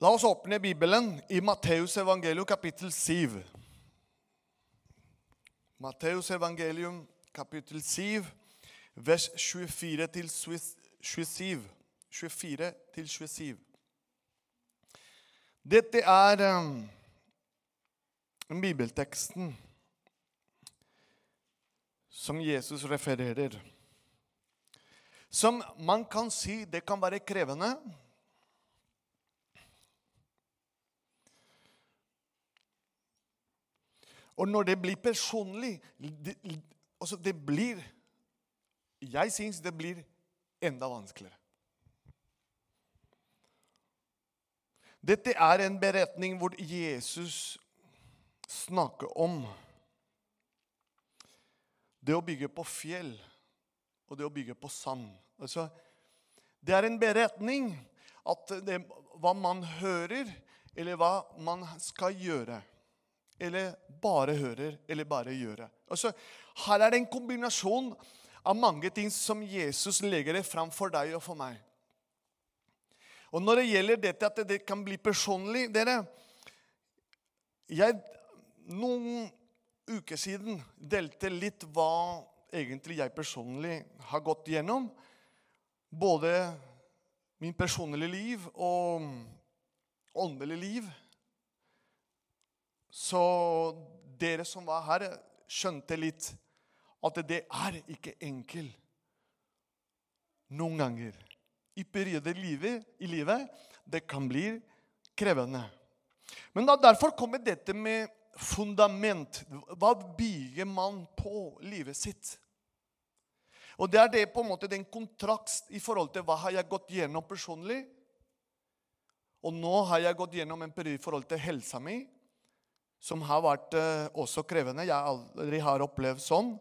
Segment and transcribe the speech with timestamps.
[0.00, 3.42] La oss åpne Bibelen i Matteus evangelium kapittel 7.
[5.76, 7.02] Matteus evangelium
[7.36, 8.24] kapittel 7,
[8.94, 11.60] vers 24 til 27.
[12.10, 13.58] 24 til 27.
[15.68, 16.88] Dette er um,
[18.48, 19.52] bibelteksten
[22.08, 23.60] som Jesus refererer.
[25.28, 27.76] Som man kan si det kan være krevende.
[34.40, 36.36] Og når det blir personlig det,
[37.00, 37.82] altså det blir
[39.00, 40.02] Jeg syns det blir
[40.60, 41.36] enda vanskeligere.
[45.00, 47.56] Dette er en beretning hvor Jesus
[48.48, 49.38] snakker om
[52.04, 53.14] det å bygge på fjell
[54.10, 55.08] og det å bygge på sand.
[55.40, 55.68] Altså,
[56.60, 57.72] det er en beretning
[58.28, 58.82] at det,
[59.16, 60.28] hva man hører,
[60.76, 62.60] eller hva man skal gjøre.
[63.40, 63.72] Eller
[64.02, 65.68] bare hører, eller bare gjøre.
[65.90, 66.12] Altså,
[66.66, 67.94] her er det en kombinasjon
[68.44, 71.58] av mange ting som Jesus legger det fram for deg og for meg.
[73.30, 76.00] Og når det gjelder dette at det kan bli personlig dere,
[77.70, 78.00] jeg,
[78.70, 79.24] Noen
[79.90, 82.22] uker siden delte litt hva
[82.54, 83.80] egentlig jeg personlig
[84.10, 84.88] har gått gjennom.
[85.90, 86.30] Både
[87.42, 89.06] min personlige liv og
[90.14, 90.90] åndelig liv.
[92.90, 93.22] Så
[94.20, 95.06] dere som var her,
[95.50, 96.30] skjønte litt
[97.06, 98.76] at det er ikke enkelt
[100.50, 101.14] noen ganger.
[101.78, 103.46] I perioder i livet, i livet
[103.86, 104.58] det kan bli
[105.18, 105.62] krevende.
[106.52, 109.42] Men da, derfor kommer dette med fundament.
[109.78, 112.34] Hva bygger man på livet sitt?
[113.80, 116.68] Og det er det på en måte den kontrakt i forhold til hva har jeg
[116.68, 117.80] gått gjennom personlig.
[119.40, 122.02] Og nå har jeg gått gjennom en periode i forhold til helsa mi,
[123.00, 124.84] som har vært eh, også krevende.
[124.88, 126.52] Jeg aldri har opplevd sånn.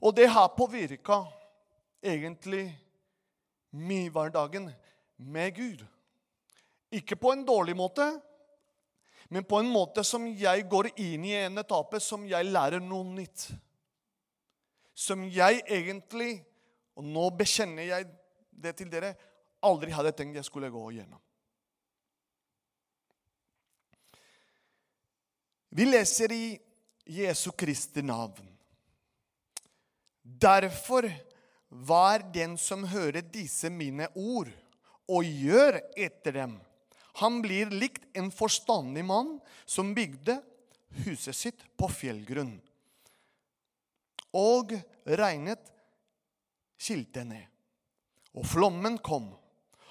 [0.00, 1.22] Og det har påvirka
[2.02, 2.66] egentlig
[3.70, 4.70] min hverdagen
[5.16, 5.84] med Gud.
[6.90, 8.08] Ikke på en dårlig måte,
[9.30, 13.06] men på en måte som jeg går inn i en etappe som jeg lærer noe
[13.06, 13.46] nytt.
[14.96, 16.40] Som jeg egentlig,
[16.98, 18.08] og nå bekjenner jeg
[18.50, 19.14] det til dere,
[19.62, 21.20] aldri hadde tenkt jeg skulle gå igjennom.
[25.70, 26.44] Vi leser i
[27.06, 28.46] Jesu Kristi navn.
[30.22, 31.08] Derfor
[31.70, 34.50] Vær den som hører disse mine ord,
[35.10, 36.56] og gjør etter dem.
[37.22, 39.36] Han blir likt en forstandig mann
[39.66, 40.40] som bygde
[41.04, 42.56] huset sitt på fjellgrunn.
[44.34, 44.74] Og
[45.06, 45.70] regnet
[46.80, 47.46] skilte ned.
[48.34, 49.28] Og flommen kom,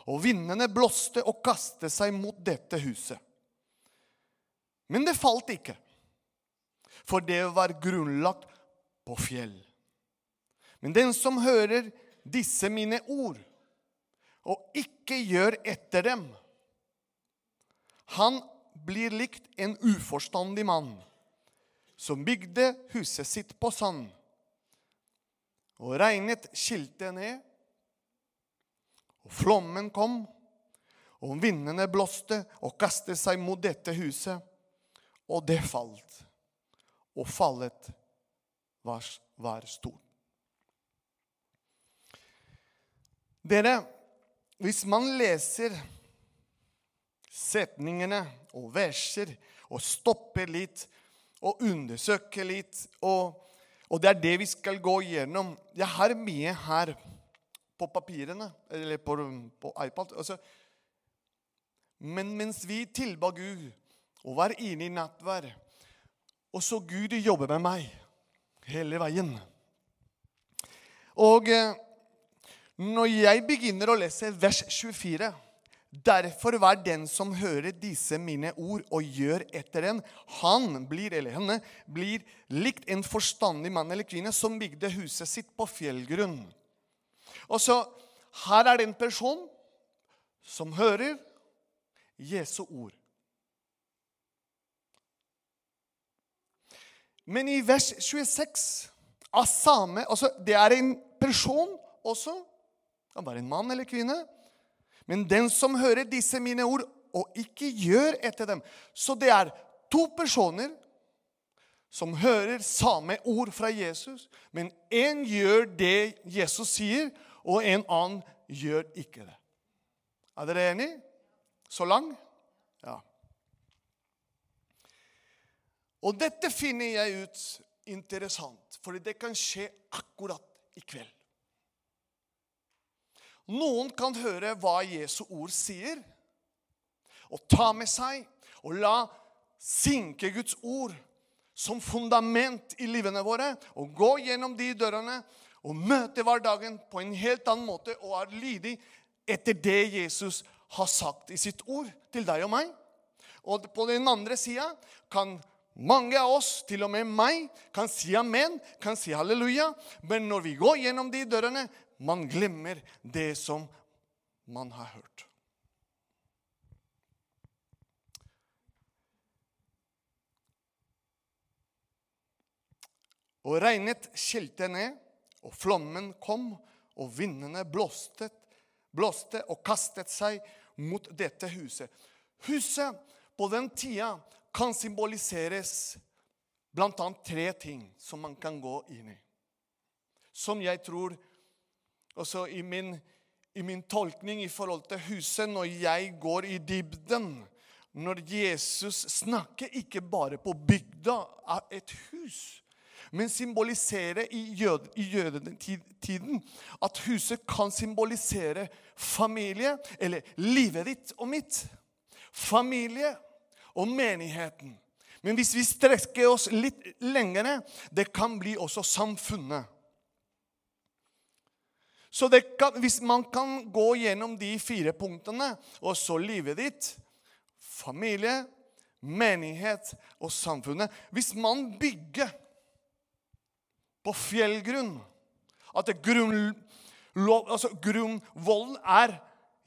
[0.08, 3.20] og vindene blåste og kastet seg mot dette huset.
[4.90, 5.76] Men det falt ikke,
[7.06, 8.50] for det var grunnlagt
[9.06, 9.54] på fjell.
[10.82, 11.92] Men den som hører
[12.24, 13.38] disse mine ord,
[14.50, 16.24] og ikke gjør etter dem,
[18.18, 18.40] han
[18.86, 20.96] blir likt en uforstandig mann
[22.00, 24.08] som bygde huset sitt på sand.
[25.84, 27.44] Og regnet skilte ned,
[29.28, 30.24] og flommen kom,
[31.20, 34.40] og vindene blåste og kastet seg mot dette huset,
[35.30, 36.20] og det falt.
[37.20, 37.90] Og fallet
[38.86, 39.06] var,
[39.38, 40.06] var stort.
[43.50, 43.80] Dere,
[44.62, 45.74] hvis man leser
[47.34, 48.20] setningene
[48.58, 49.32] og verser
[49.70, 50.84] og stopper litt
[51.40, 53.38] og undersøker litt og,
[53.88, 56.94] og det er det vi skal gå gjennom Jeg har mye her
[57.80, 59.16] på papirene, eller på,
[59.62, 60.12] på iPad.
[60.20, 60.36] Altså,
[62.00, 63.70] men mens vi tilba Gud
[64.26, 65.50] og var inne i nattverd
[66.54, 67.86] og så Gud jobber med meg
[68.70, 69.36] hele veien
[71.20, 71.76] Og eh,
[72.80, 75.30] når jeg begynner å lese vers 24
[75.90, 80.02] Derfor var den som hører disse mine ord og gjør etter den,
[80.38, 81.56] han blir, eller henne,
[81.90, 82.22] blir
[82.54, 86.44] likt en forstandig mann eller kvinne som bygde huset sitt på fjellgrunn.
[87.50, 87.82] Og så,
[88.46, 89.48] Her er det en person
[90.46, 91.18] som hører
[92.22, 92.94] Jesu ord.
[97.30, 98.90] Men i vers 26
[99.38, 101.76] av same altså Det er en person
[102.08, 102.34] også
[103.14, 104.16] kan være en mann eller kvinne.
[105.10, 108.62] Men den som hører disse mine ord og ikke gjør etter dem
[108.94, 109.50] Så det er
[109.92, 110.70] to personer
[111.90, 117.10] som hører samme ord fra Jesus, men én gjør det Jesus sier,
[117.42, 119.38] og en annen gjør ikke det.
[120.38, 121.00] Er dere enige?
[121.70, 122.12] Så lang?
[122.86, 123.00] Ja.
[126.06, 127.46] Og dette finner jeg ut
[127.90, 129.68] interessant, fordi det kan skje
[129.98, 130.44] akkurat
[130.80, 131.10] i kveld.
[133.50, 135.98] Noen kan høre hva Jesu ord sier,
[137.30, 138.24] og ta med seg
[138.66, 138.96] og la
[139.60, 140.94] sinke Guds ord
[141.60, 145.20] som fundament i livene våre, og gå gjennom de dørene
[145.68, 148.78] og møte hverdagen på en helt annen måte og er lydig
[149.30, 150.44] etter det Jesus
[150.78, 152.70] har sagt i sitt ord til deg og meg.
[153.50, 154.70] Og på den andre sida
[155.12, 155.36] kan
[155.80, 159.72] mange av oss, til og med meg, kan si amen, kan si halleluja.
[160.12, 161.66] Men når vi går gjennom de dørene,
[162.04, 163.66] man glemmer det som
[164.50, 165.26] man har hørt.
[173.48, 174.98] Og regnet skjelte ned,
[175.48, 176.52] og flommen kom,
[177.00, 178.28] og vindene blåste,
[178.92, 180.42] blåste og kastet seg
[180.84, 181.88] mot dette huset.
[182.48, 182.98] Huset
[183.40, 184.18] på den tida
[184.54, 185.98] kan symboliseres
[186.72, 187.14] bl.a.
[187.26, 189.18] tre ting som man kan gå inn i.
[190.34, 191.16] Som jeg tror
[192.16, 192.94] også i min,
[193.56, 197.46] i min tolkning i forhold til huset, når jeg går i dybden
[197.94, 201.16] Når Jesus snakker ikke bare på bygda
[201.50, 202.62] av et hus,
[203.12, 206.44] men symboliserer i, jød, i jødetiden
[206.86, 211.66] at huset kan symbolisere familie, eller livet ditt og mitt.
[212.32, 213.16] Familie
[213.80, 214.76] og menigheten.
[215.24, 217.60] Men hvis vi strekker oss litt lengre,
[217.92, 219.68] det kan bli også samfunnet.
[222.12, 222.30] Så
[222.60, 226.88] kan, hvis man kan gå gjennom de fire punktene, og så livet ditt,
[227.60, 228.42] familie,
[229.00, 232.34] menighet og samfunnet Hvis man bygger
[234.04, 234.98] på fjellgrunn
[235.72, 236.52] At grunn,
[237.16, 239.16] altså grunnvollen er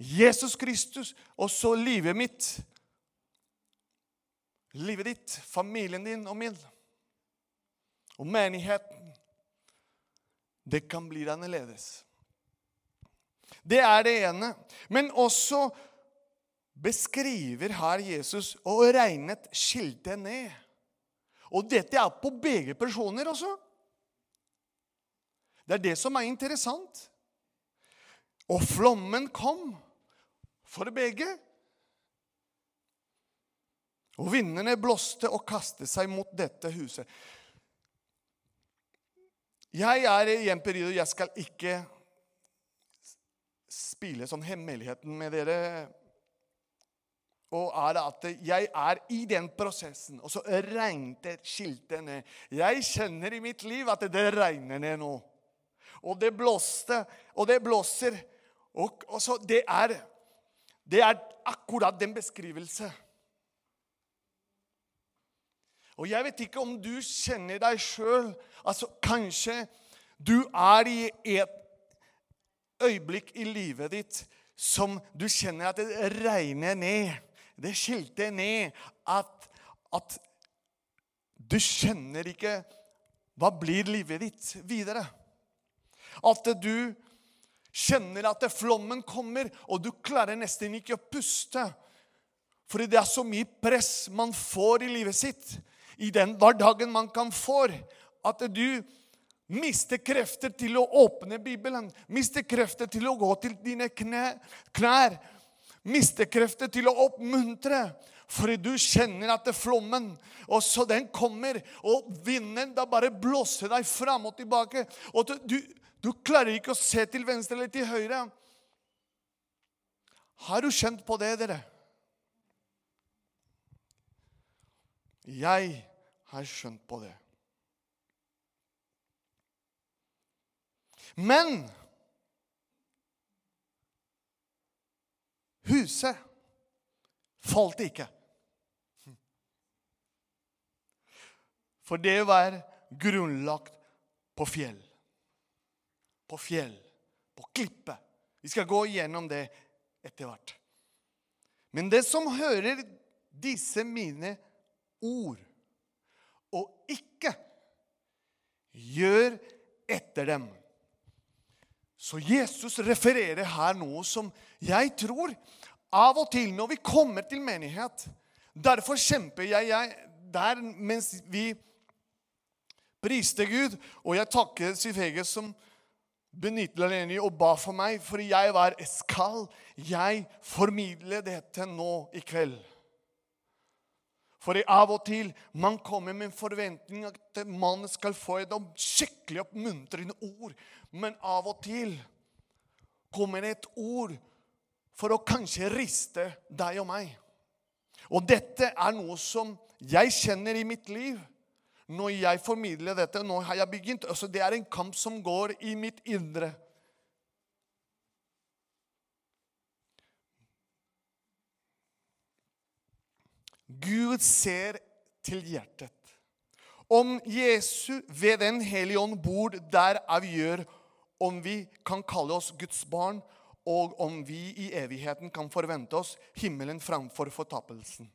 [0.03, 2.47] Jesus Kristus, og så livet mitt
[4.73, 6.57] Livet ditt, familien din og min.
[8.17, 9.13] Og menigheten.
[10.65, 12.05] Det kan bli annerledes.
[13.63, 14.53] Det er det ene.
[14.89, 15.69] Men også
[16.83, 20.51] beskriver her Jesus og regnet skiltet ned.
[21.53, 23.51] Og dette er på begge personer også.
[25.69, 27.09] Det er det som er interessant.
[28.49, 29.75] Og flommen kom
[30.65, 31.29] for begge.
[34.21, 37.09] Og vindene blåste og kastet seg mot dette huset.
[39.73, 41.79] Jeg er i en periode Jeg skal ikke
[43.73, 45.59] spille sånn hemmeligheten med dere.
[47.53, 50.21] Og er at jeg er i den prosessen.
[50.21, 50.43] Og så
[50.73, 52.29] regnet skiltet ned.
[52.53, 55.13] Jeg kjenner i mitt liv at det regner ned nå.
[56.03, 57.03] Og det blåste,
[57.39, 58.17] og det blåser.
[58.73, 59.95] Og, og så det er,
[60.85, 62.89] det er akkurat den beskrivelse.
[66.03, 68.33] Og jeg vet ikke om du kjenner deg sjøl
[68.67, 69.61] altså, Kanskje
[70.19, 71.59] du er i et
[72.83, 74.19] øyeblikk i livet ditt
[74.59, 77.15] som du kjenner at det regner ned.
[77.55, 78.75] Det skilter ned.
[79.07, 79.49] At,
[79.95, 80.19] at
[81.39, 82.61] du kjenner ikke
[83.39, 85.07] Hva blir livet ditt videre?
[86.23, 86.93] At du
[87.73, 91.65] kjenner at flommen kommer, og du klarer nesten ikke å puste.
[92.69, 95.55] Fordi det er så mye press man får i livet sitt
[95.99, 97.67] i den hverdagen man kan få,
[98.25, 98.83] at du
[99.53, 104.39] mister krefter til å åpne Bibelen, mister krefter til å gå til dine knær,
[104.73, 105.19] knær,
[105.85, 107.91] mister krefter til å oppmuntre.
[108.33, 110.07] Fordi du kjenner at det flommen,
[110.49, 114.87] og så den kommer, og vinden da bare blåser deg fram og tilbake.
[115.13, 115.59] Og du,
[116.01, 118.23] du klarer ikke å se til venstre eller til høyre.
[120.49, 121.61] Har du kjent på det, dere?
[125.23, 125.75] Jeg
[126.33, 127.13] har skjønt på det.
[131.15, 131.67] Men
[135.69, 136.17] huset
[137.45, 138.07] falt ikke.
[141.83, 142.57] For det var
[142.91, 143.75] grunnlagt
[144.39, 144.79] på fjell.
[146.27, 146.73] På fjell,
[147.37, 147.97] på klippe.
[148.41, 149.45] Vi skal gå igjennom det
[150.03, 150.55] etter hvert.
[151.77, 152.81] Men det som hører
[153.31, 154.35] disse mine
[155.03, 155.41] ord
[156.53, 157.33] og ikke
[158.73, 159.37] gjør
[159.91, 160.47] etter dem.
[161.97, 164.31] Så Jesus refererer her noe som
[164.63, 165.35] jeg tror
[165.93, 168.09] av og til når vi kommer til menighet
[168.53, 169.95] Derfor kjemper jeg, jeg
[170.33, 171.55] der mens vi
[173.03, 173.77] priste Gud.
[174.05, 175.55] Og jeg takker Sifege som
[176.33, 182.21] benyttet alene og ba for meg, for jeg var Skal jeg formidle dette nå i
[182.21, 182.59] kveld?
[184.43, 189.45] For av og til man kommer med en forventning at man skal få et skikkelig
[189.45, 190.55] oppmuntrende ord.
[190.91, 191.95] Men av og til
[193.15, 194.17] kommer det et ord
[194.99, 197.13] for å kanskje riste deg og meg.
[198.11, 201.21] Og dette er noe som jeg kjenner i mitt liv.
[201.93, 204.05] Når jeg formidler dette, nå har jeg begynt.
[204.09, 206.53] Altså, det er en kamp som går i mitt indre.
[213.83, 214.79] Gud ser
[215.25, 215.93] til hjertet.
[216.93, 220.65] Om Jesu ved Den hellige ånd bor der avgjør
[221.23, 223.23] om vi kan kalle oss Guds barn,
[223.63, 228.09] og om vi i evigheten kan forvente oss himmelen framfor fortapelsen.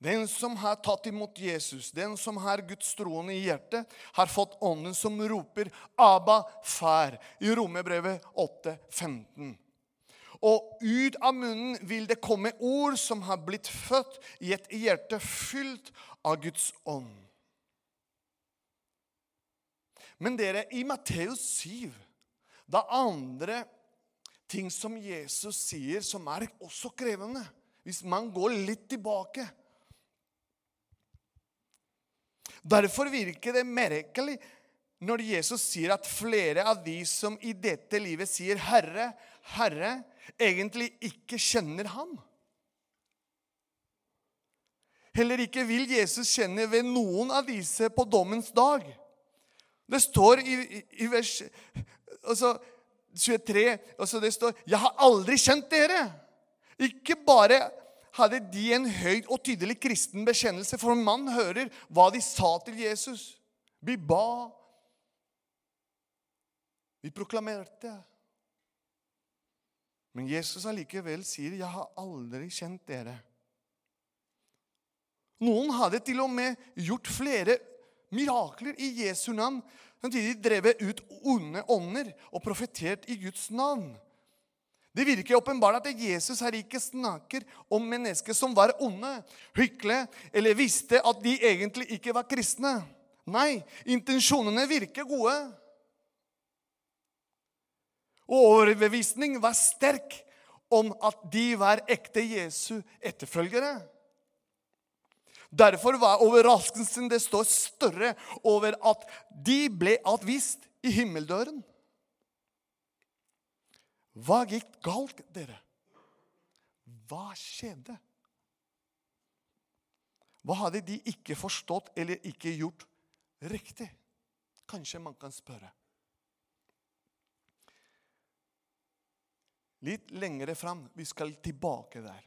[0.00, 3.84] Den som har tatt imot Jesus, den som har Guds troende i hjertet,
[4.16, 9.58] har fått ånden som roper 'Abba, far' i Romerbrevet 8, 15.
[10.40, 15.18] Og ut av munnen vil det komme ord som har blitt født i et hjerte
[15.20, 15.92] fylt
[16.24, 17.10] av Guds ånd.
[20.20, 21.88] Men dere, i Matteus 7,
[22.70, 23.62] det er andre
[24.50, 27.42] ting som Jesus sier, som er også krevende.
[27.84, 29.46] Hvis man går litt tilbake.
[32.60, 34.36] Derfor virker det merkelig
[35.00, 39.12] når Jesus sier at flere av de som i dette livet sier 'Herre,
[39.56, 40.02] Herre',
[40.38, 42.18] egentlig ikke kjenner ham.
[45.16, 48.84] Heller ikke vil Jesus kjenne ved noen av disse på dommens dag.
[49.90, 50.54] Det står i,
[51.02, 51.32] i, vers
[52.22, 52.54] altså,
[53.16, 56.12] 23 altså Det står 'Jeg har aldri kjent dere'.
[56.78, 57.70] Ikke bare
[58.12, 62.78] hadde de en høy og tydelig kristen bekjennelse, for man hører hva de sa til
[62.78, 63.36] Jesus.
[63.82, 64.59] Vi ba.
[67.00, 67.92] Vi proklamerte.
[70.12, 73.18] Men Jesus allikevel sier, 'Jeg har aldri kjent dere'.
[75.40, 77.56] Noen hadde til og med gjort flere
[78.12, 79.62] mirakler i Jesu navn.
[80.00, 83.96] Samtidig drevet ut onde ånder og profetert i Guds navn.
[84.96, 89.22] Det virker åpenbart at Jesus her ikke snakker om mennesker som var onde,
[89.54, 92.80] hykle, eller visste at de egentlig ikke var kristne.
[93.30, 95.36] Nei, intensjonene virker gode.
[98.30, 100.20] Og overbevisning var sterk
[100.70, 103.80] om at de var ekte Jesu etterfølgere.
[105.50, 108.12] Derfor var overraskelsen det står større
[108.46, 109.02] over at
[109.34, 111.58] de ble avvist i himmeldøren.
[114.14, 115.58] Hva gikk galt, dere?
[117.10, 117.96] Hva skjedde?
[120.46, 122.86] Hva hadde de ikke forstått eller ikke gjort
[123.50, 123.90] riktig?
[124.70, 125.72] Kanskje man kan spørre.
[129.80, 130.88] Litt lengre fram.
[130.94, 132.26] Vi skal tilbake der.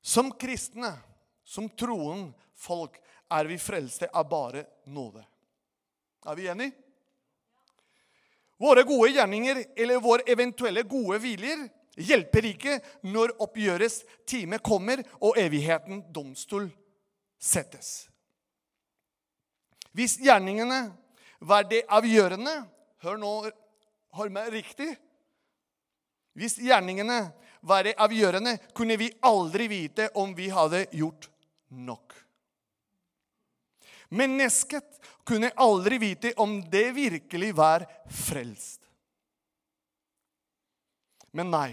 [0.00, 0.92] Som kristne,
[1.44, 2.98] som troen folk,
[3.32, 5.24] er vi frelste av bare nåde.
[6.26, 6.72] Er vi enige?
[8.62, 11.64] Våre gode gjerninger eller våre eventuelle gode hviler
[11.98, 12.76] hjelper ikke
[13.08, 16.68] når oppgjørets time kommer og evigheten domstol
[17.42, 18.06] settes.
[19.92, 20.84] Hvis gjerningene
[21.40, 22.60] var det avgjørende
[23.02, 23.32] Hør nå
[24.12, 24.90] har meg riktig.
[26.36, 27.26] Hvis gjerningene
[27.64, 31.28] var avgjørende, kunne vi aldri vite om vi hadde gjort
[31.68, 32.16] nok.
[34.12, 38.80] Mennesket kunne aldri vite om det virkelig var frelst.
[41.32, 41.70] Men nei.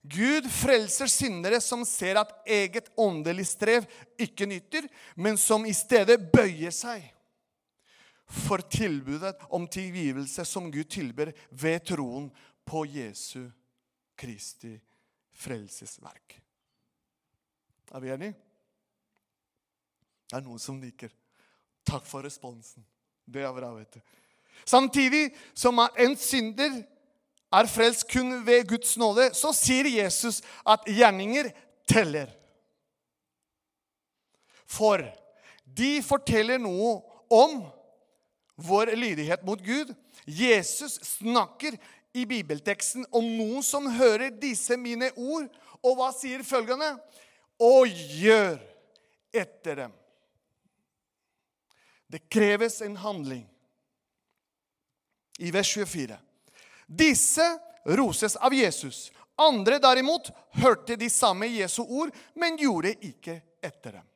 [0.00, 3.84] Gud frelser syndere som ser at eget åndelig strev
[4.16, 7.04] ikke nytter, men som i stedet bøyer seg
[8.30, 12.30] for tilbudet om tilgivelse som Gud tilber ved troen
[12.64, 13.48] på Jesu
[14.18, 14.76] Kristi
[15.34, 16.36] frelsesverk.
[17.90, 18.36] Er vi enige?
[20.30, 21.10] Det er noen som liker.
[21.86, 22.84] Takk for responsen.
[23.26, 24.00] Det er bra, vet du.
[24.68, 26.82] Samtidig som en synder
[27.50, 31.50] er frelst kun ved Guds nåde, så sier Jesus at gjerninger
[31.88, 32.30] teller.
[34.70, 35.02] For
[35.64, 37.64] de forteller noe om
[38.62, 39.94] vår lydighet mot Gud.
[40.24, 41.76] Jesus snakker
[42.12, 45.46] i bibelteksten om noen som hører disse mine ord,
[45.80, 46.92] og hva sier følgende?
[47.60, 47.88] Og
[48.20, 48.58] gjør
[49.32, 49.94] etter dem.
[52.10, 53.44] Det kreves en handling.
[55.38, 56.18] I vers 24.
[56.86, 57.46] Disse
[57.96, 59.08] roses av Jesus.
[59.40, 60.28] Andre derimot
[60.60, 64.09] hørte de samme Jesu ord, men gjorde ikke etter dem.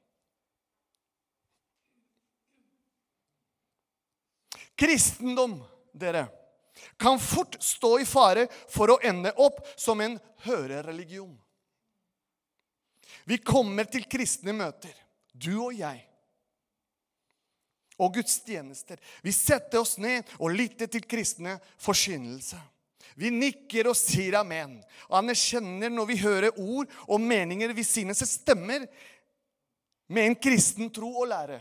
[4.76, 5.59] Kristendom,
[5.93, 6.26] dere,
[6.97, 11.35] kan fort stå i fare for å ende opp som en hørereligion.
[13.25, 14.93] Vi kommer til kristne møter,
[15.33, 16.02] du og jeg,
[17.97, 18.99] og gudstjenester.
[19.23, 22.59] Vi setter oss ned og lytter til kristne forkynnelse.
[23.14, 24.81] Vi nikker og sier amen.
[25.14, 28.88] Anerkjenner når vi hører ord og meninger vi synes stemmer
[30.11, 31.61] med en kristen tro og lære.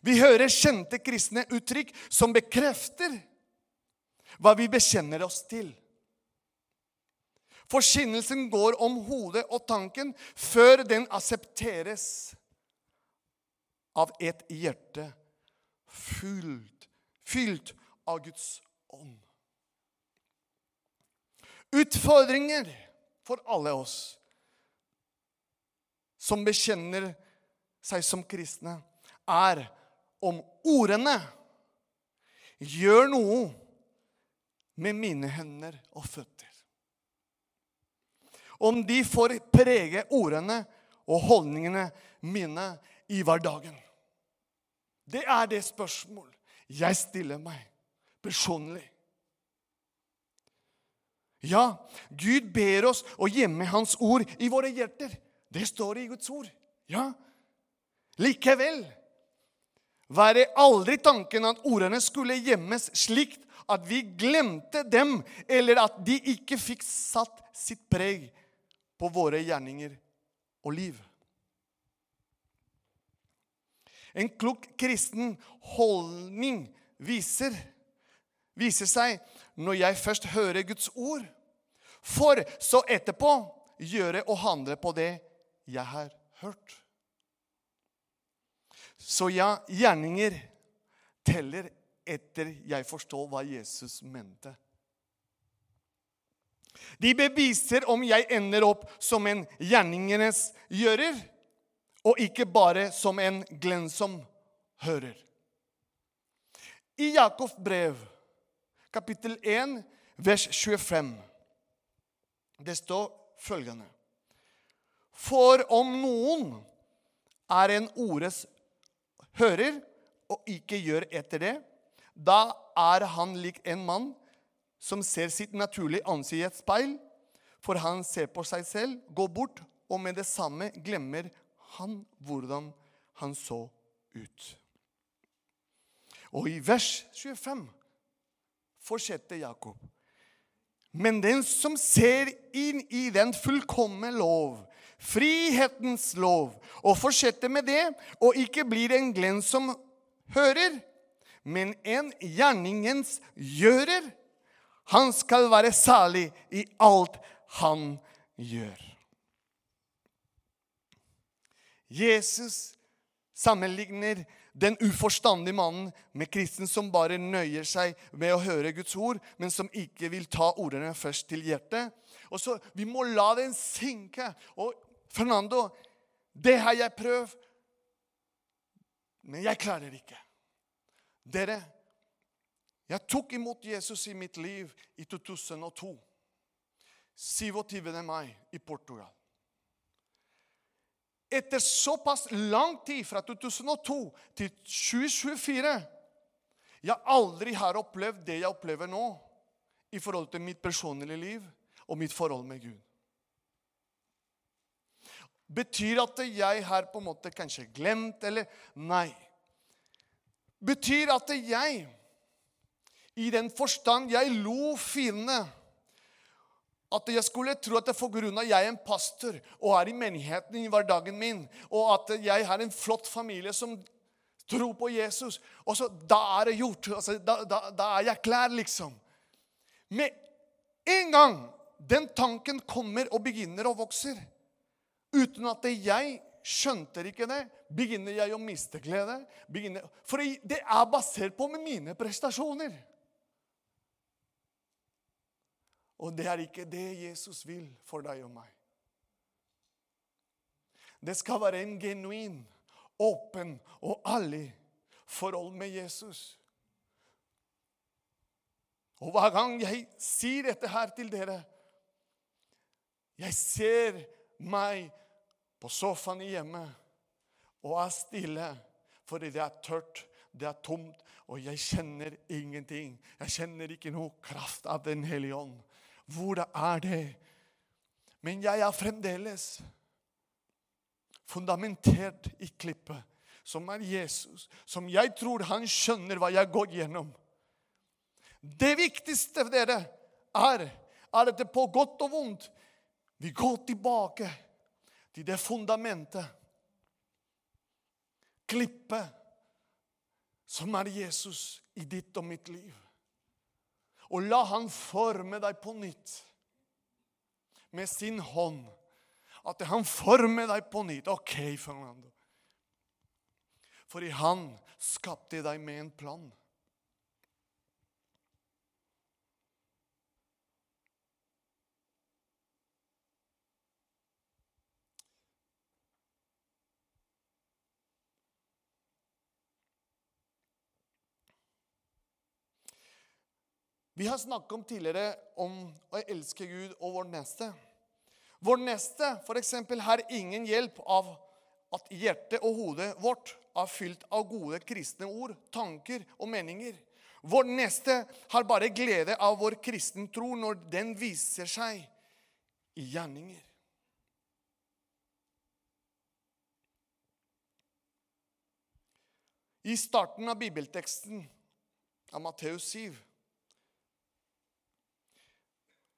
[0.00, 3.18] Vi hører kjente kristne uttrykk som bekrefter
[4.38, 5.70] hva vi bekjenner oss til.
[7.68, 12.06] Forkynnelsen går om hodet og tanken før den aksepteres
[13.98, 15.10] av et hjerte
[15.90, 16.88] fylt,
[17.28, 17.74] fylt
[18.08, 18.60] av Guds
[18.94, 19.18] ånd.
[21.76, 22.70] Utfordringer
[23.26, 23.96] for alle oss
[26.18, 27.10] som bekjenner
[27.84, 28.78] seg som kristne,
[29.28, 29.66] er
[30.24, 31.16] om ordene
[32.58, 33.40] gjør noe
[34.78, 36.46] med mine hender og føtter.
[38.58, 40.62] Om de får prege ordene
[41.08, 41.86] og holdningene
[42.26, 42.66] mine
[43.14, 43.76] i hverdagen.
[45.08, 46.30] Det er det spørsmål
[46.68, 47.60] jeg stiller meg
[48.22, 48.84] personlig.
[51.46, 51.78] Ja,
[52.10, 55.12] Gud ber oss å gjemme Hans ord i våre hjerter.
[55.48, 56.48] Det står i Guds ord.
[56.90, 57.12] Ja.
[58.18, 58.82] Likevel
[60.08, 65.98] var det aldri tanken at ordene skulle gjemmes slikt at vi glemte dem, eller at
[66.04, 68.30] de ikke fikk satt sitt preg
[68.98, 69.92] på våre gjerninger
[70.64, 70.96] og liv.
[74.16, 75.36] En klok kristen
[75.76, 76.64] holdning
[76.96, 77.52] viser,
[78.56, 79.20] viser seg
[79.60, 81.22] når jeg først hører Guds ord,
[82.00, 83.36] for så etterpå
[83.84, 85.10] gjøre og handle på det
[85.68, 86.08] jeg har
[86.40, 86.78] hørt.
[89.08, 90.34] Så ja, gjerninger
[91.24, 91.70] teller
[92.04, 94.50] etter jeg forstår hva Jesus mente.
[97.00, 101.16] De beviser om jeg ender opp som en gjerningenes gjører,
[102.04, 104.18] og ikke bare som en glensom
[104.84, 105.16] hører.
[107.00, 107.96] I Jakobs brev,
[108.92, 109.78] kapittel 1,
[110.20, 111.14] vers 25,
[112.60, 113.08] det står
[113.40, 113.88] følgende
[115.16, 116.54] For om noen
[117.48, 118.44] er en ordes
[119.38, 119.80] hører
[120.28, 121.56] og ikke gjør etter det,
[122.14, 124.08] da er han lik en mann
[124.78, 126.96] som ser sitt naturlige ansikt i et speil,
[127.62, 131.30] for han ser på seg selv, går bort, og med det samme glemmer
[131.78, 132.70] han hvordan
[133.22, 133.64] han så
[134.14, 134.48] ut.
[136.36, 137.64] Og i vers 25
[138.84, 139.78] fortsetter Jakob.
[140.92, 144.60] Men den som ser inn i den fullkomne lov,
[144.98, 147.84] frihetens lov, og fortsetter med det,
[148.20, 149.70] og ikke blir en glenn som
[150.34, 150.80] hører,
[151.48, 154.10] men en gjerningens gjører,
[154.88, 157.18] han skal være salig i alt
[157.60, 157.98] han
[158.40, 158.80] gjør.
[161.88, 162.74] Jesus
[163.36, 169.20] sammenligner den uforstandige mannen med kristen som bare nøyer seg med å høre Guds ord,
[169.38, 171.92] men som ikke vil ta ordene først til hjertet.
[172.32, 174.32] Og så, Vi må la den synke.
[174.56, 174.74] Og
[175.08, 175.68] Fernando,
[176.32, 177.36] det har jeg prøvd,
[179.28, 180.18] men jeg klarer ikke.
[181.28, 181.58] Dere,
[182.88, 185.92] jeg tok imot Jesus i mitt liv i 2002.
[187.18, 188.02] 27.
[188.02, 189.10] mai i Portugal.
[191.30, 195.72] Etter såpass lang tid, fra 2002 til 2024
[196.82, 199.02] Jeg aldri har opplevd det jeg opplever nå
[199.92, 201.42] i forhold til mitt personlige liv
[201.88, 202.78] og mitt forhold med Gud.
[205.48, 208.44] Betyr at jeg har på en måte kanskje glemt, eller
[208.76, 209.08] Nei.
[210.60, 211.86] Betyr at jeg
[213.18, 215.40] i den forstand jeg lo fiendene.
[216.94, 219.96] At jeg skulle tro at for grunn av jeg er en pastor og er i
[219.96, 223.74] menigheten i hverdagen min, og at jeg har en flott familie som
[224.48, 226.88] tror på Jesus og så, Da er det gjort.
[226.96, 228.94] Altså, da, da, da, er jeg klar, liksom.
[229.90, 230.08] Med
[230.88, 231.36] en gang
[231.78, 234.14] den tanken kommer og begynner å vokse,
[235.14, 236.18] uten at jeg
[236.48, 237.42] skjønte ikke det,
[237.74, 239.18] begynner jeg å miste glede.
[239.52, 242.76] Begynner, for det er basert på mine prestasjoner.
[245.98, 248.48] Og det er ikke det Jesus vil for deg og meg.
[250.98, 252.40] Det skal være en genuin,
[252.98, 253.54] åpen
[253.86, 254.48] og ærlig
[255.06, 256.38] forhold med Jesus.
[258.98, 261.36] Og hver gang jeg sier dette her til dere
[263.18, 264.00] Jeg ser
[264.38, 264.90] meg
[265.58, 266.62] på sofaen hjemme
[267.66, 268.48] og er stille
[269.08, 270.04] fordi det er tørt.
[270.38, 272.98] det er tomt, og jeg kjenner ingenting.
[273.18, 275.56] Jeg kjenner ikke noe kraft av Den hellige ånd.
[276.06, 277.16] Hvor er det?
[278.20, 279.60] Men jeg er fremdeles
[281.28, 283.00] fundamentert i klippet,
[283.44, 287.10] som er Jesus, som jeg tror han skjønner hva jeg går gjennom.
[288.40, 289.80] Det viktigste for dere
[290.36, 292.48] er, er at det på godt og vondt
[293.18, 294.28] vi går tilbake
[295.14, 296.26] til det fundamentet,
[298.48, 299.14] klippet,
[300.48, 302.74] som er Jesus i ditt og mitt liv.
[304.08, 306.14] Og la han forme deg på nytt
[307.76, 308.62] med sin hånd.
[309.44, 311.10] At han former deg på nytt.
[311.12, 312.08] OK, Fernando.
[313.88, 314.48] Fordi han
[314.80, 316.26] skapte deg med en plan.
[333.98, 335.54] Vi har snakket om tidligere om
[335.90, 337.48] å elske Gud og vår neste.
[338.38, 339.50] Vår neste f.eks.
[339.82, 341.08] har ingen hjelp av
[341.74, 346.76] at hjertet og hodet vårt er fylt av gode kristne ord, tanker og meninger.
[347.26, 347.96] Vår neste
[348.30, 351.82] har bare glede av vår kristen tro når den viser seg
[352.78, 353.42] i gjerninger.
[359.66, 361.26] I starten av bibelteksten
[362.14, 363.07] av Matteus 7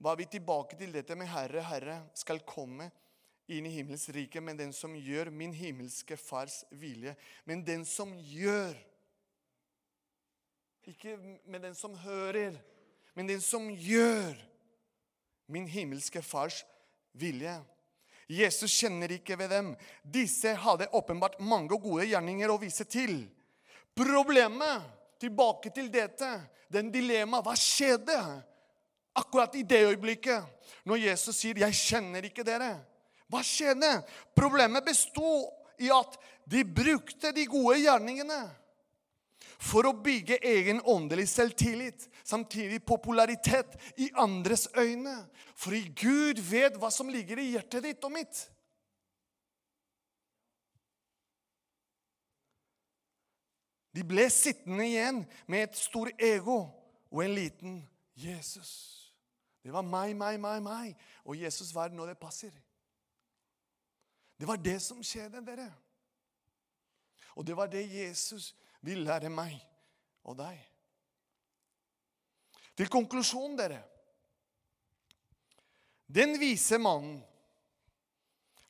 [0.01, 2.89] var vi tilbake til dette med Herre, Herre skal komme
[3.51, 7.13] inn i himmels rike, men den som gjør min himmelske Fars vilje.
[7.45, 8.79] Men den som gjør
[10.89, 11.13] Ikke
[11.45, 12.55] med den som hører,
[13.15, 14.33] men den som gjør
[15.53, 16.65] min himmelske Fars
[17.13, 17.53] vilje.
[18.27, 19.69] Jesus kjenner ikke ved dem.
[20.03, 23.21] Disse hadde åpenbart mange gode gjerninger å vise til.
[23.95, 24.89] Problemet,
[25.21, 26.31] tilbake til dette,
[26.73, 28.17] den dilemma, hva skjedde?
[29.21, 30.45] Akkurat i det øyeblikket,
[30.85, 32.81] når Jesus sier 'Jeg kjenner ikke dere',
[33.31, 34.03] hva skjedde?
[34.35, 36.17] Problemet besto i at
[36.51, 38.41] de brukte de gode gjerningene
[39.61, 45.15] for å bygge egen åndelig selvtillit, samtidig popularitet i andres øyne.
[45.55, 48.47] Fordi Gud vet hva som ligger i hjertet ditt og mitt.
[53.95, 56.63] De ble sittende igjen med et stort ego
[57.11, 57.81] og en liten
[58.15, 59.00] Jesus.
[59.61, 61.07] Det var meg, meg, meg, meg.
[61.25, 62.53] Og Jesus var når det passer.
[64.41, 65.69] Det var det som skjedde, dere.
[67.37, 69.59] Og det var det Jesus vil lære meg
[70.25, 70.57] og deg.
[72.77, 73.83] Til konklusjonen, dere.
[76.11, 77.21] Den vise mannen,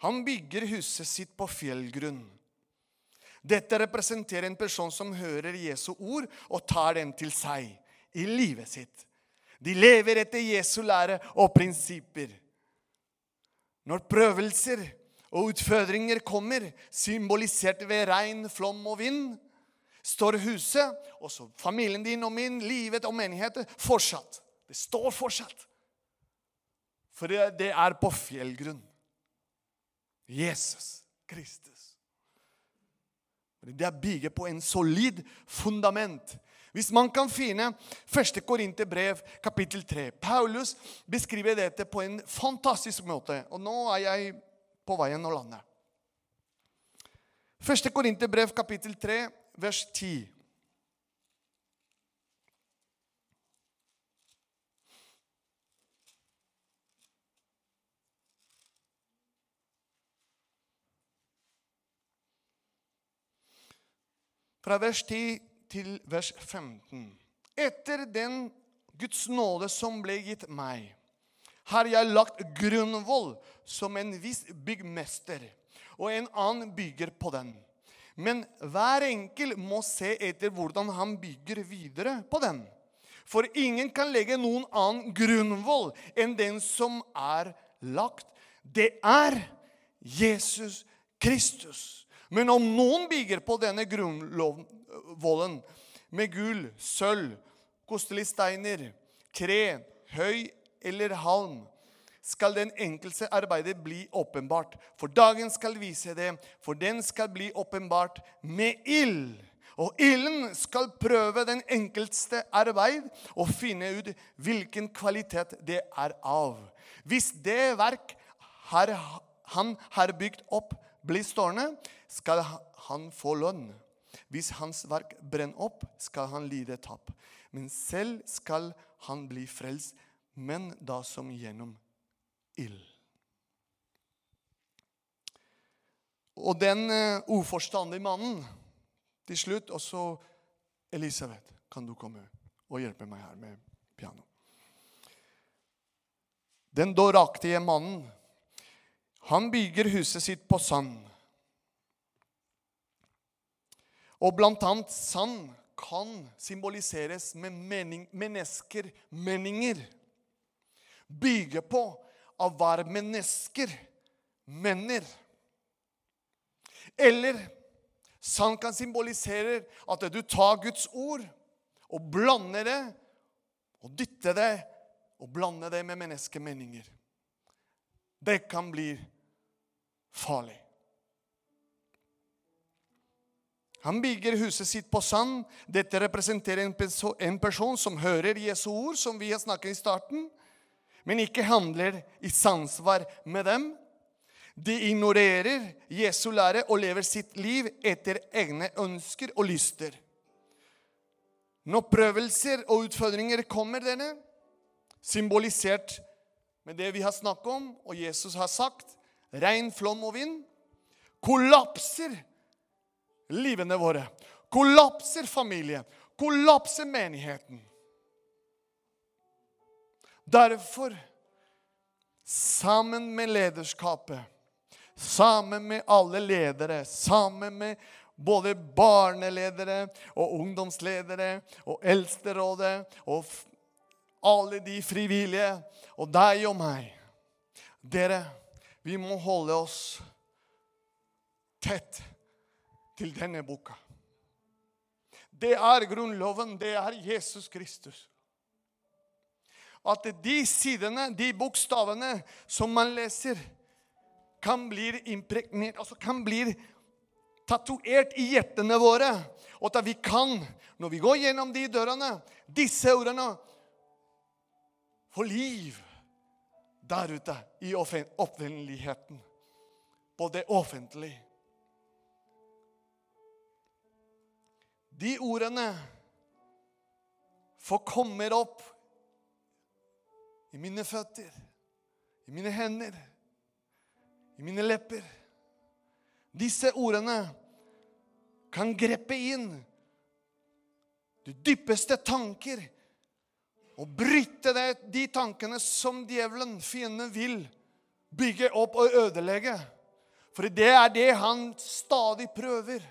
[0.00, 2.22] han bygger huset sitt på fjellgrunn.
[3.40, 7.68] Dette representerer en person som hører Jesu ord og tar dem til seg
[8.16, 9.07] i livet sitt.
[9.61, 12.33] De lever etter Jesu lære og prinsipper.
[13.85, 14.83] Når prøvelser
[15.31, 19.38] og utfordringer kommer, symbolisert ved regn, flom og vind,
[20.03, 24.40] står huset, også familien din og min, livet og menigheten, fortsatt.
[24.68, 25.66] Det står fortsatt.
[27.12, 28.81] For det er på fjellgrunn.
[30.31, 31.90] Jesus Kristus.
[33.61, 36.38] Det er bygget på en solid fundament
[36.72, 37.72] hvis man kan finne
[38.06, 38.42] 1.
[38.46, 40.76] Korinterbrev, kapittel 3 Paulus
[41.11, 43.42] beskriver dette på en fantastisk måte.
[43.50, 44.35] Og nå er jeg
[44.87, 45.59] på veien å lande.
[47.61, 47.90] 1.
[47.92, 49.26] Korinterbrev, kapittel 3,
[49.61, 50.28] vers 10.
[64.61, 67.06] Fra vers 10 til vers 15.
[67.59, 68.48] Etter den
[69.00, 70.90] Guds nåde som ble gitt meg,
[71.70, 73.35] har jeg lagt grunnvoll
[73.68, 75.42] som en viss byggmester,
[76.00, 77.52] og en annen bygger på den.
[78.20, 82.64] Men hver enkel må se etter hvordan han bygger videre på den.
[83.30, 88.26] For ingen kan legge noen annen grunnvoll enn den som er lagt.
[88.62, 89.38] Det er
[90.00, 90.83] Jesus
[91.22, 92.06] Kristus.
[92.31, 95.59] Men om noen bygger på denne grunnvollen
[96.14, 97.35] med gull, sølv,
[97.90, 98.87] kostelige steiner,
[99.35, 99.81] tre,
[100.14, 100.47] høy
[100.83, 101.61] eller halm,
[102.23, 104.77] skal den enkelte arbeidet bli åpenbart.
[105.01, 109.40] For dagen skal vise det, for den skal bli åpenbart med ild.
[109.81, 116.59] Og ilden skal prøve den enkeltste arbeid og finne ut hvilken kvalitet det er av.
[117.09, 118.12] Hvis det verk
[118.71, 121.71] han har bygd opp, blir stående,
[122.11, 122.42] skal
[122.88, 123.68] han få lønn.
[124.31, 127.12] Hvis hans verk brenner opp, skal han lide tap.
[127.55, 128.73] Men selv skal
[129.07, 129.94] han bli frelst,
[130.35, 131.77] men da som gjennom
[132.59, 132.81] ild.
[136.40, 138.38] Og den uh, uforstandige mannen
[139.29, 140.05] til slutt Og så
[140.94, 142.23] Elisabeth, kan du komme
[142.70, 143.59] og hjelpe meg her med
[143.99, 144.25] piano?
[146.70, 148.07] Den dåraktige mannen,
[149.29, 151.10] han bygger huset sitt på sand.
[154.20, 155.48] Og blant annet sand
[155.80, 159.80] kan symboliseres med mening, mennesker, meninger.
[161.09, 161.83] Bygge på
[162.40, 163.72] av hva mennesker
[164.44, 165.04] mener.
[167.00, 167.40] Eller
[168.20, 171.24] sand kan symbolisere at du tar Guds ord
[171.90, 172.80] og blander det
[173.80, 174.52] og dytter det
[175.20, 176.85] og blander det med menneskemeninger.
[178.20, 178.92] Det kan bli
[180.12, 180.56] farlig.
[183.83, 185.45] Han bygger huset sitt på sand.
[185.66, 190.27] Dette representerer en person, som hører Jesu ord, som vi har snakket i starten,
[191.05, 193.71] men ikke handler i samsvar med dem.
[194.55, 199.95] De ignorerer Jesu lære og lever sitt liv etter egne ønsker og lyster.
[201.64, 204.12] Når prøvelser og utfordringer kommer, denne,
[205.01, 205.97] symbolisert
[206.69, 208.97] med det vi har snakket om, og Jesus har sagt,
[209.33, 210.43] regn, flom og vind,
[211.25, 212.12] kollapser
[213.31, 214.07] livene våre.
[214.51, 215.85] Kollapser familien.
[216.19, 217.61] Kollapser menigheten.
[220.25, 220.97] Derfor,
[222.25, 224.21] sammen med lederskapet,
[224.97, 227.77] sammen med alle ledere, sammen med
[228.14, 233.25] både barneledere og ungdomsledere og Eldsterådet og
[234.23, 235.55] alle de frivillige
[235.97, 236.90] og deg og meg
[237.81, 238.21] Dere,
[238.85, 239.79] vi må holde oss
[241.64, 242.03] tett
[243.01, 243.75] til denne boka.
[245.41, 248.05] Det er Grunnloven, det er Jesus Kristus.
[249.81, 253.39] At de sidene, de bokstavene som man leser,
[254.41, 256.43] kan bli impregnert, altså kan bli
[257.49, 259.11] tatovert i hjertene våre.
[259.61, 260.37] Og at vi kan,
[260.81, 262.11] når vi går gjennom de dørene,
[262.49, 263.31] disse ordene,
[265.11, 265.77] få liv
[266.91, 269.21] der ute i offentligheten.
[270.17, 271.30] På det offentlige.
[275.01, 275.71] De ordene
[277.61, 278.61] får komme opp
[280.53, 281.31] i mine føtter,
[282.29, 282.93] i mine hender,
[284.37, 285.01] i mine lepper.
[286.37, 287.17] Disse ordene
[288.53, 289.49] kan greppe inn
[291.25, 292.61] de dypeste tanker
[293.81, 297.41] og bryte det, de tankene som djevelen, fienden, vil
[298.13, 299.57] bygge opp og ødelegge.
[300.37, 302.85] For det er det han stadig prøver.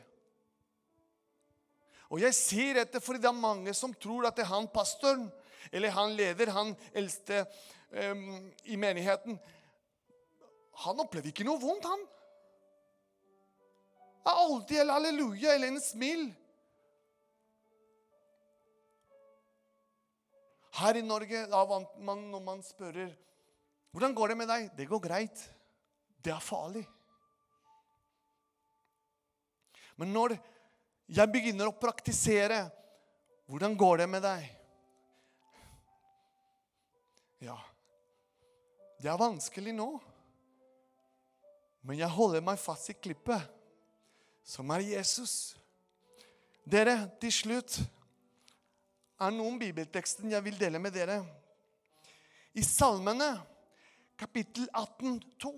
[2.10, 5.28] Og jeg sier dette fordi det er mange som tror at det er han pastoren
[5.72, 7.43] eller han leder, han eldste
[7.93, 9.38] um, i menigheten
[10.86, 12.04] Han opplevde ikke noe vondt, han.
[14.24, 16.22] Det er alltid en halleluja eller en smil.
[20.80, 23.02] Her i Norge, da man, når man spør
[23.91, 25.41] hvordan går det med deg, det går greit.
[26.24, 26.86] Det er farlig.
[30.00, 30.38] Men når
[31.10, 32.67] jeg begynner å praktisere.
[33.50, 34.43] Hvordan går det med deg?
[37.41, 37.56] Ja,
[39.00, 39.89] det er vanskelig nå.
[41.88, 43.41] Men jeg holder meg fast i klippet,
[44.45, 45.56] som er Jesus.
[46.69, 47.80] Dere, til slutt
[49.19, 51.22] er noen bibelteksten jeg vil dele med dere.
[52.54, 53.32] I Salmene,
[54.19, 55.54] kapittel 18, 2.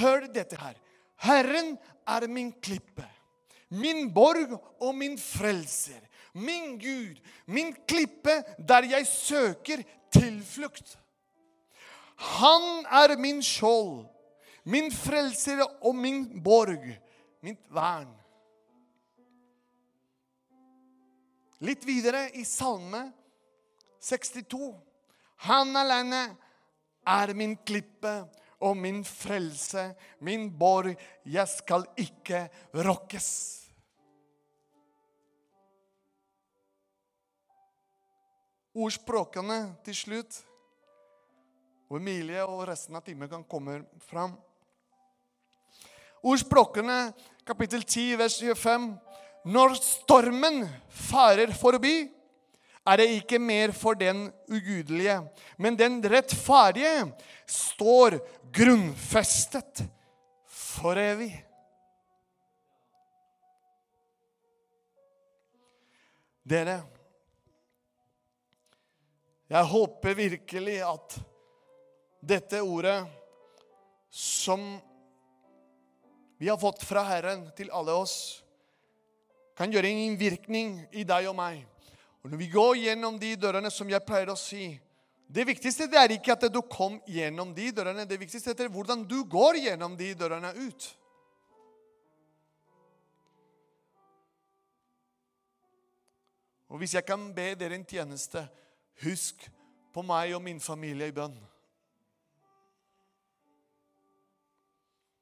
[0.00, 0.76] Hør dette her.
[1.20, 1.74] Herren
[2.08, 3.06] er min klippe
[3.70, 6.00] min borg og min frelser.
[6.32, 10.98] Min Gud, min klippe der jeg søker tilflukt.
[12.20, 14.04] Han er min skjold,
[14.64, 16.84] min frelser og min borg,
[17.42, 18.10] mitt vern.
[21.60, 23.06] Litt videre i Salme
[24.00, 24.70] 62.
[25.48, 26.22] Han alene
[27.08, 28.12] er min klippe
[28.64, 29.90] og min frelse,
[30.24, 30.94] min borg.
[31.24, 33.59] Jeg skal ikke rokkes.
[38.74, 40.38] Ordspråkene til slutt.
[41.90, 44.36] Og Emilie og resten av timen kan komme fram.
[46.20, 47.10] Ordspråkene,
[47.48, 48.90] kapittel 10, vers 25.
[49.50, 52.10] Når stormen farer forbi,
[52.86, 55.18] er det ikke mer for den ugudelige,
[55.58, 57.10] men den rettferdige
[57.48, 58.18] står
[58.52, 59.84] grunnfestet
[60.46, 61.32] for evig.
[66.50, 66.80] Dere,
[69.50, 71.16] jeg håper virkelig at
[72.22, 73.00] dette ordet
[74.10, 74.62] som
[76.38, 78.44] vi har fått fra Herren til alle oss,
[79.58, 81.64] kan gjøre en innvirkning i deg og meg.
[82.22, 84.70] Og når vi går gjennom de dørene, som jeg pleier å si
[85.30, 88.02] Det viktigste det er ikke at du kom gjennom de dørene.
[88.02, 90.86] Det viktigste er hvordan du går gjennom de dørene ut.
[96.66, 98.42] Og hvis jeg kan be dere en tjeneste,
[99.04, 99.46] husk
[99.94, 101.36] på meg og min familie i bønn.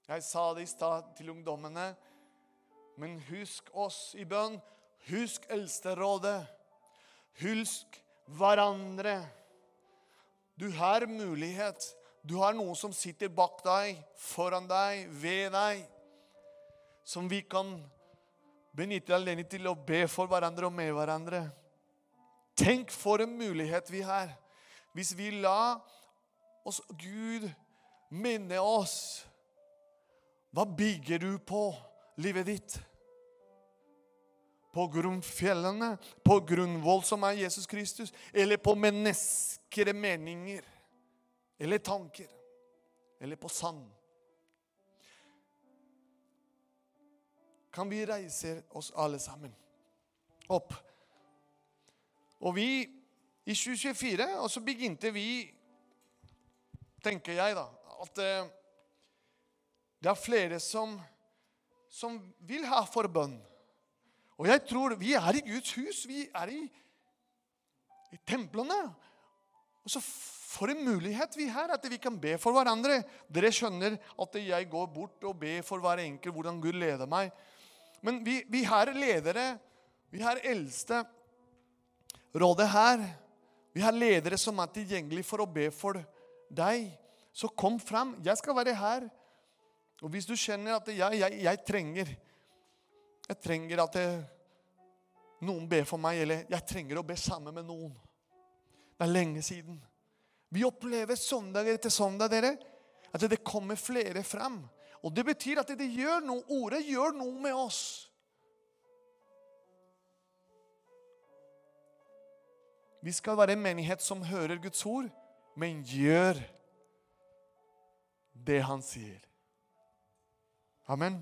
[0.08, 1.90] Jeg sa det i stad til ungdommene,
[2.96, 4.56] men husk oss i bønn.
[5.08, 6.40] Husk Eldsterådet.
[7.42, 8.00] Husk
[8.38, 9.20] hverandre.
[10.58, 11.94] Du har mulighet.
[12.24, 15.84] Du har noen som sitter bak deg, foran deg, ved deg,
[17.06, 17.76] som vi kan
[18.76, 21.44] benytte alene til å be for hverandre og med hverandre.
[22.58, 24.34] Tenk for en mulighet vi har
[24.96, 25.78] hvis vi la
[26.66, 27.44] oss Gud
[28.10, 29.26] minne oss.
[30.50, 31.68] Hva bygger du på
[32.18, 32.78] livet ditt?
[34.74, 35.92] På grunnfjellene,
[36.26, 40.66] på grunnvoll som er Jesus Kristus, eller på menneskere meninger
[41.58, 42.28] eller tanker,
[43.20, 43.86] eller på sand?
[47.78, 49.54] kan vi reise oss alle sammen
[50.46, 50.74] opp.
[52.40, 52.68] Og vi
[53.48, 55.48] i 2024, og så begynte vi,
[57.02, 57.64] tenker jeg, da,
[58.04, 58.50] at eh,
[59.98, 60.94] det er flere som,
[61.90, 63.38] som vil ha forbønn.
[64.38, 66.04] Og jeg tror vi er i Guds hus.
[66.06, 66.60] Vi er i,
[68.14, 68.76] i templene.
[69.82, 70.02] Og så
[70.48, 73.00] for en mulighet vi har, at vi kan be for hverandre.
[73.26, 77.32] Dere skjønner at jeg går bort og ber for hver enkelt hvordan Gud leder meg.
[78.06, 79.56] Men vi, vi har ledere,
[80.14, 81.02] vi har eldste
[82.34, 83.04] rådet her.
[83.72, 86.00] Vi har ledere som er tilgjengelige for å be for
[86.50, 86.88] deg.
[87.32, 88.16] Så kom fram.
[88.24, 89.06] Jeg skal være her.
[90.02, 92.16] Og hvis du kjenner at jeg, jeg, jeg trenger
[93.28, 94.04] Jeg trenger at det,
[95.44, 97.90] noen ber for meg, eller jeg trenger å be sammen med noen.
[98.96, 99.76] Det er lenge siden.
[100.48, 102.54] Vi opplever søndag etter søndag dere,
[103.12, 104.62] at det kommer flere fram.
[105.04, 108.07] Og det betyr at det gjør noe, ordet gjør noe med oss.
[113.02, 115.08] Vi skal være en menighet som hører Guds ord,
[115.56, 116.40] men gjør
[118.46, 119.20] det han sier.
[120.88, 121.20] Amen.